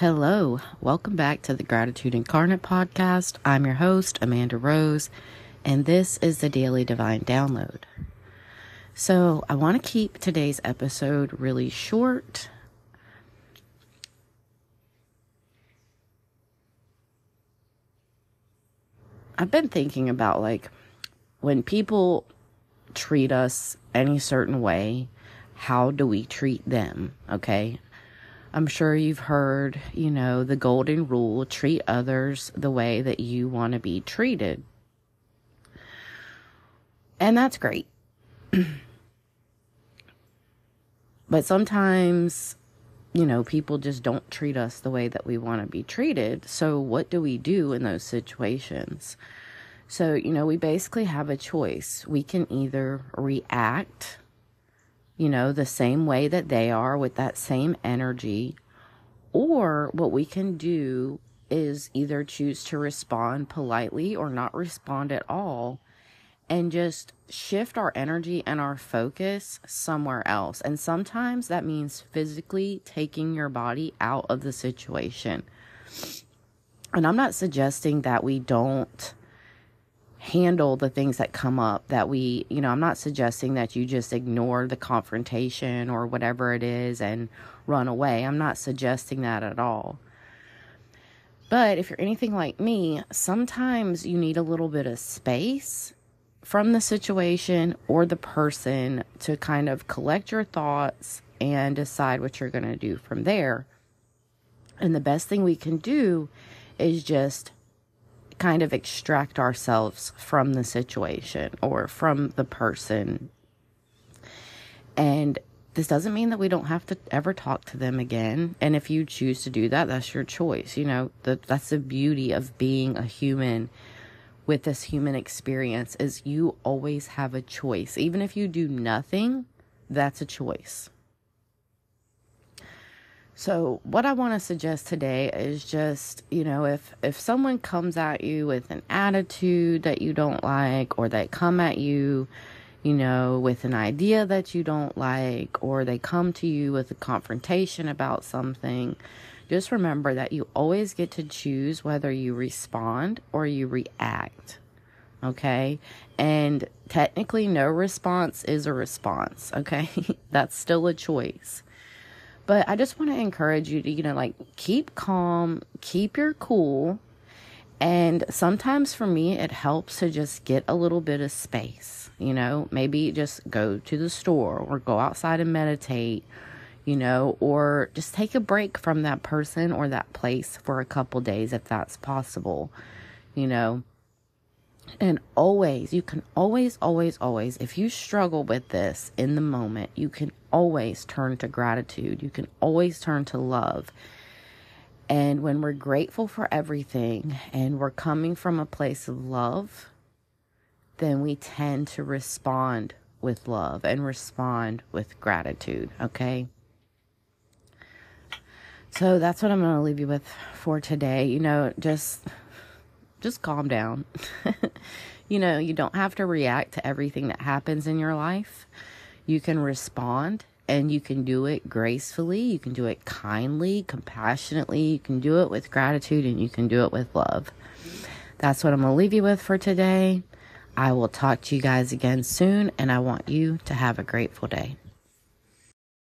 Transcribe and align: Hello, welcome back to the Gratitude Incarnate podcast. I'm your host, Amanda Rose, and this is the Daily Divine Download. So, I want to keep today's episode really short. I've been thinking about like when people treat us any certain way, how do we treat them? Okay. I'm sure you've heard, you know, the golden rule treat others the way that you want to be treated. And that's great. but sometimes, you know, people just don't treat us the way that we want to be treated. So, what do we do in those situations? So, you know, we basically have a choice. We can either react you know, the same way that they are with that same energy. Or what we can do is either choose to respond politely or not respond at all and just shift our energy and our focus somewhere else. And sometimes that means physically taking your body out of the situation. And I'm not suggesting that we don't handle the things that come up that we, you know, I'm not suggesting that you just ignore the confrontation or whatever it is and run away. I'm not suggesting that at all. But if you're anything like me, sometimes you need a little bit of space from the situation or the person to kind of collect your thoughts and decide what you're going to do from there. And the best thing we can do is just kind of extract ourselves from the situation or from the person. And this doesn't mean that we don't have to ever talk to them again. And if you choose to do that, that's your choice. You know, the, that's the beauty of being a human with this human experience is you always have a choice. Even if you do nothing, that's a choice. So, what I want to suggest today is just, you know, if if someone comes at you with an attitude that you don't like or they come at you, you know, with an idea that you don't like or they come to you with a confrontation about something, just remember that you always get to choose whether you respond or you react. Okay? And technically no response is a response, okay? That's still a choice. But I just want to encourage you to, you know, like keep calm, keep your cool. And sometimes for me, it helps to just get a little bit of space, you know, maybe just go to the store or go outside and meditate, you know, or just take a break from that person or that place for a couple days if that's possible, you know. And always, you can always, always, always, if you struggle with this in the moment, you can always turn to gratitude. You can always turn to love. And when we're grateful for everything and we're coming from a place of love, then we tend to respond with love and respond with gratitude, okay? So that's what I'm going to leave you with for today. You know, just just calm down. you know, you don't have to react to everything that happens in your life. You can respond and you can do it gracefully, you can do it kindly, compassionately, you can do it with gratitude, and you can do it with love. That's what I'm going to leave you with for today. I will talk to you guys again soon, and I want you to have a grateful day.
Hello, 0.00 0.60
welcome 0.80 1.14
back 1.14 1.42
to 1.42 1.52
the 1.52 1.62
Gratitude 1.62 2.14
Incarnate 2.14 2.62
podcast. 2.62 3.36
I'm 3.44 3.66
your 3.66 3.74
host, 3.74 4.18
Amanda 4.22 4.56
Rose, 4.56 5.10
and 5.62 5.84
this 5.84 6.16
is 6.22 6.38
the 6.38 6.48
Daily 6.48 6.86
Divine 6.86 7.20
Download. 7.20 7.82
So, 8.94 9.44
I 9.46 9.56
want 9.56 9.76
to 9.76 9.86
keep 9.86 10.16
today's 10.16 10.58
episode 10.64 11.38
really 11.38 11.68
short. 11.68 12.48
I've 19.36 19.50
been 19.50 19.68
thinking 19.68 20.08
about 20.08 20.40
like 20.40 20.70
when 21.42 21.62
people 21.62 22.24
treat 22.94 23.32
us 23.32 23.76
any 23.94 24.18
certain 24.18 24.62
way, 24.62 25.08
how 25.56 25.90
do 25.90 26.06
we 26.06 26.24
treat 26.24 26.66
them? 26.66 27.12
Okay. 27.30 27.78
I'm 28.52 28.66
sure 28.66 28.96
you've 28.96 29.20
heard, 29.20 29.80
you 29.94 30.10
know, 30.10 30.42
the 30.42 30.56
golden 30.56 31.06
rule 31.06 31.46
treat 31.46 31.82
others 31.86 32.50
the 32.56 32.70
way 32.70 33.00
that 33.00 33.20
you 33.20 33.46
want 33.48 33.74
to 33.74 33.78
be 33.78 34.00
treated. 34.00 34.62
And 37.20 37.36
that's 37.36 37.58
great. 37.58 37.86
but 41.30 41.44
sometimes, 41.44 42.56
you 43.12 43.24
know, 43.24 43.44
people 43.44 43.78
just 43.78 44.02
don't 44.02 44.28
treat 44.30 44.56
us 44.56 44.80
the 44.80 44.90
way 44.90 45.06
that 45.06 45.26
we 45.26 45.38
want 45.38 45.60
to 45.60 45.68
be 45.68 45.84
treated. 45.84 46.48
So, 46.48 46.80
what 46.80 47.08
do 47.08 47.20
we 47.20 47.38
do 47.38 47.72
in 47.72 47.84
those 47.84 48.02
situations? 48.02 49.16
So, 49.86 50.14
you 50.14 50.32
know, 50.32 50.46
we 50.46 50.56
basically 50.56 51.04
have 51.04 51.30
a 51.30 51.36
choice. 51.36 52.06
We 52.06 52.22
can 52.22 52.46
either 52.50 53.02
react 53.16 54.18
you 55.20 55.28
know, 55.28 55.52
the 55.52 55.66
same 55.66 56.06
way 56.06 56.28
that 56.28 56.48
they 56.48 56.70
are 56.70 56.96
with 56.96 57.16
that 57.16 57.36
same 57.36 57.76
energy. 57.84 58.56
Or 59.34 59.90
what 59.92 60.12
we 60.12 60.24
can 60.24 60.56
do 60.56 61.20
is 61.50 61.90
either 61.92 62.24
choose 62.24 62.64
to 62.64 62.78
respond 62.78 63.50
politely 63.50 64.16
or 64.16 64.30
not 64.30 64.54
respond 64.54 65.12
at 65.12 65.22
all 65.28 65.78
and 66.48 66.72
just 66.72 67.12
shift 67.28 67.76
our 67.76 67.92
energy 67.94 68.42
and 68.46 68.62
our 68.62 68.78
focus 68.78 69.60
somewhere 69.66 70.26
else. 70.26 70.62
And 70.62 70.80
sometimes 70.80 71.48
that 71.48 71.66
means 71.66 72.02
physically 72.12 72.80
taking 72.86 73.34
your 73.34 73.50
body 73.50 73.92
out 74.00 74.24
of 74.30 74.40
the 74.40 74.52
situation. 74.52 75.42
And 76.94 77.06
I'm 77.06 77.16
not 77.16 77.34
suggesting 77.34 78.00
that 78.02 78.24
we 78.24 78.38
don't 78.38 79.12
handle 80.20 80.76
the 80.76 80.90
things 80.90 81.16
that 81.16 81.32
come 81.32 81.58
up 81.58 81.88
that 81.88 82.06
we, 82.06 82.44
you 82.50 82.60
know, 82.60 82.68
I'm 82.68 82.78
not 82.78 82.98
suggesting 82.98 83.54
that 83.54 83.74
you 83.74 83.86
just 83.86 84.12
ignore 84.12 84.66
the 84.66 84.76
confrontation 84.76 85.88
or 85.88 86.06
whatever 86.06 86.52
it 86.52 86.62
is 86.62 87.00
and 87.00 87.30
run 87.66 87.88
away. 87.88 88.24
I'm 88.24 88.36
not 88.36 88.58
suggesting 88.58 89.22
that 89.22 89.42
at 89.42 89.58
all. 89.58 89.98
But 91.48 91.78
if 91.78 91.88
you're 91.88 92.00
anything 92.00 92.34
like 92.34 92.60
me, 92.60 93.02
sometimes 93.10 94.06
you 94.06 94.18
need 94.18 94.36
a 94.36 94.42
little 94.42 94.68
bit 94.68 94.86
of 94.86 94.98
space 94.98 95.94
from 96.42 96.72
the 96.72 96.82
situation 96.82 97.74
or 97.88 98.04
the 98.04 98.14
person 98.14 99.04
to 99.20 99.38
kind 99.38 99.70
of 99.70 99.88
collect 99.88 100.32
your 100.32 100.44
thoughts 100.44 101.22
and 101.40 101.74
decide 101.74 102.20
what 102.20 102.40
you're 102.40 102.50
going 102.50 102.64
to 102.64 102.76
do 102.76 102.96
from 102.96 103.24
there. 103.24 103.66
And 104.78 104.94
the 104.94 105.00
best 105.00 105.28
thing 105.28 105.44
we 105.44 105.56
can 105.56 105.78
do 105.78 106.28
is 106.78 107.02
just 107.04 107.52
kind 108.40 108.62
of 108.62 108.72
extract 108.72 109.38
ourselves 109.38 110.12
from 110.16 110.54
the 110.54 110.64
situation 110.64 111.52
or 111.62 111.86
from 111.86 112.30
the 112.30 112.44
person. 112.44 113.30
And 114.96 115.38
this 115.74 115.86
doesn't 115.86 116.14
mean 116.14 116.30
that 116.30 116.38
we 116.38 116.48
don't 116.48 116.64
have 116.64 116.84
to 116.86 116.96
ever 117.12 117.32
talk 117.32 117.64
to 117.66 117.76
them 117.76 118.00
again. 118.00 118.56
And 118.60 118.74
if 118.74 118.90
you 118.90 119.04
choose 119.04 119.44
to 119.44 119.50
do 119.50 119.68
that, 119.68 119.86
that's 119.86 120.14
your 120.14 120.24
choice. 120.24 120.76
You 120.76 120.86
know, 120.86 121.10
the, 121.22 121.38
that's 121.46 121.68
the 121.68 121.78
beauty 121.78 122.32
of 122.32 122.56
being 122.58 122.96
a 122.96 123.02
human 123.02 123.68
with 124.46 124.64
this 124.64 124.84
human 124.84 125.14
experience 125.14 125.94
is 125.96 126.22
you 126.24 126.56
always 126.64 127.08
have 127.08 127.34
a 127.34 127.42
choice. 127.42 127.96
Even 127.96 128.20
if 128.20 128.36
you 128.36 128.48
do 128.48 128.66
nothing, 128.66 129.44
that's 129.88 130.20
a 130.20 130.26
choice. 130.26 130.88
So, 133.40 133.80
what 133.84 134.04
I 134.04 134.12
want 134.12 134.34
to 134.34 134.38
suggest 134.38 134.86
today 134.86 135.30
is 135.30 135.64
just, 135.64 136.22
you 136.30 136.44
know, 136.44 136.66
if 136.66 136.94
if 137.02 137.18
someone 137.18 137.58
comes 137.58 137.96
at 137.96 138.22
you 138.22 138.46
with 138.46 138.70
an 138.70 138.82
attitude 138.90 139.82
that 139.84 140.02
you 140.02 140.12
don't 140.12 140.44
like 140.44 140.98
or 140.98 141.08
they 141.08 141.26
come 141.26 141.58
at 141.58 141.78
you, 141.78 142.28
you 142.82 142.92
know, 142.92 143.38
with 143.38 143.64
an 143.64 143.72
idea 143.72 144.26
that 144.26 144.54
you 144.54 144.62
don't 144.62 144.94
like 144.98 145.56
or 145.62 145.86
they 145.86 145.96
come 145.96 146.34
to 146.34 146.46
you 146.46 146.70
with 146.72 146.90
a 146.90 146.94
confrontation 146.94 147.88
about 147.88 148.24
something, 148.24 148.94
just 149.48 149.72
remember 149.72 150.12
that 150.12 150.32
you 150.32 150.46
always 150.52 150.92
get 150.92 151.10
to 151.12 151.22
choose 151.22 151.82
whether 151.82 152.12
you 152.12 152.34
respond 152.34 153.20
or 153.32 153.46
you 153.46 153.66
react. 153.66 154.58
Okay? 155.24 155.78
And 156.18 156.68
technically 156.90 157.48
no 157.48 157.68
response 157.68 158.44
is 158.44 158.66
a 158.66 158.74
response, 158.74 159.50
okay? 159.54 159.88
That's 160.30 160.54
still 160.54 160.86
a 160.86 160.92
choice. 160.92 161.62
But 162.50 162.68
I 162.68 162.74
just 162.74 162.98
want 162.98 163.12
to 163.12 163.16
encourage 163.16 163.68
you 163.68 163.80
to, 163.80 163.88
you 163.88 164.02
know, 164.02 164.12
like 164.12 164.34
keep 164.56 164.96
calm, 164.96 165.62
keep 165.80 166.16
your 166.16 166.34
cool. 166.34 166.98
And 167.78 168.24
sometimes 168.28 168.92
for 168.92 169.06
me, 169.06 169.38
it 169.38 169.52
helps 169.52 170.00
to 170.00 170.10
just 170.10 170.44
get 170.44 170.64
a 170.66 170.74
little 170.74 171.00
bit 171.00 171.20
of 171.20 171.30
space, 171.30 172.10
you 172.18 172.34
know, 172.34 172.66
maybe 172.72 173.12
just 173.12 173.48
go 173.48 173.78
to 173.78 173.96
the 173.96 174.10
store 174.10 174.58
or 174.58 174.80
go 174.80 174.98
outside 174.98 175.38
and 175.38 175.52
meditate, 175.52 176.24
you 176.84 176.96
know, 176.96 177.36
or 177.38 177.88
just 177.94 178.14
take 178.14 178.34
a 178.34 178.40
break 178.40 178.76
from 178.76 179.02
that 179.02 179.22
person 179.22 179.70
or 179.70 179.86
that 179.86 180.12
place 180.12 180.58
for 180.64 180.80
a 180.80 180.84
couple 180.84 181.20
days 181.20 181.52
if 181.52 181.62
that's 181.62 181.98
possible, 181.98 182.72
you 183.36 183.46
know. 183.46 183.84
And 184.98 185.20
always, 185.34 185.92
you 185.92 186.02
can 186.02 186.22
always, 186.34 186.78
always, 186.82 187.16
always, 187.20 187.56
if 187.58 187.78
you 187.78 187.88
struggle 187.88 188.44
with 188.44 188.68
this 188.68 189.12
in 189.16 189.34
the 189.34 189.40
moment, 189.40 189.90
you 189.94 190.08
can 190.08 190.32
always 190.52 191.04
turn 191.04 191.36
to 191.38 191.48
gratitude. 191.48 192.22
You 192.22 192.30
can 192.30 192.48
always 192.60 193.00
turn 193.00 193.24
to 193.26 193.38
love. 193.38 193.92
And 195.08 195.42
when 195.42 195.60
we're 195.60 195.72
grateful 195.72 196.28
for 196.28 196.48
everything 196.52 197.36
and 197.52 197.78
we're 197.78 197.90
coming 197.90 198.34
from 198.34 198.60
a 198.60 198.66
place 198.66 199.08
of 199.08 199.24
love, 199.24 199.86
then 200.98 201.20
we 201.20 201.36
tend 201.36 201.88
to 201.88 202.04
respond 202.04 202.94
with 203.20 203.48
love 203.48 203.84
and 203.84 204.04
respond 204.04 204.82
with 204.92 205.18
gratitude, 205.20 205.90
okay? 206.00 206.46
So 208.92 209.18
that's 209.18 209.42
what 209.42 209.50
I'm 209.50 209.60
going 209.60 209.74
to 209.74 209.80
leave 209.80 210.00
you 210.00 210.06
with 210.06 210.26
for 210.54 210.80
today. 210.80 211.26
You 211.26 211.40
know, 211.40 211.72
just 211.78 212.26
just 213.20 213.42
calm 213.42 213.68
down. 213.68 214.04
you 215.28 215.38
know, 215.38 215.58
you 215.58 215.72
don't 215.72 215.94
have 215.94 216.14
to 216.16 216.26
react 216.26 216.72
to 216.72 216.86
everything 216.86 217.28
that 217.28 217.40
happens 217.42 217.86
in 217.86 217.98
your 217.98 218.14
life. 218.14 218.66
You 219.26 219.40
can 219.40 219.58
respond 219.58 220.44
and 220.68 220.92
you 220.92 221.00
can 221.00 221.24
do 221.24 221.46
it 221.46 221.68
gracefully, 221.68 222.40
you 222.40 222.58
can 222.58 222.72
do 222.72 222.86
it 222.86 223.04
kindly, 223.04 223.84
compassionately, 223.88 224.80
you 224.80 224.98
can 225.00 225.18
do 225.18 225.40
it 225.40 225.50
with 225.50 225.70
gratitude, 225.70 226.24
and 226.24 226.40
you 226.40 226.48
can 226.48 226.68
do 226.68 226.84
it 226.84 226.92
with 226.92 227.12
love. 227.12 227.50
That's 228.38 228.62
what 228.62 228.72
I'm 228.72 228.80
going 228.80 228.92
to 228.92 228.96
leave 228.96 229.12
you 229.12 229.24
with 229.24 229.42
for 229.42 229.58
today. 229.58 230.22
I 230.76 230.92
will 230.92 231.08
talk 231.08 231.40
to 231.42 231.56
you 231.56 231.60
guys 231.60 231.92
again 231.92 232.22
soon, 232.22 232.70
and 232.78 232.92
I 232.92 233.00
want 233.00 233.28
you 233.28 233.58
to 233.64 233.74
have 233.74 233.98
a 233.98 234.04
grateful 234.04 234.46
day. 234.46 234.76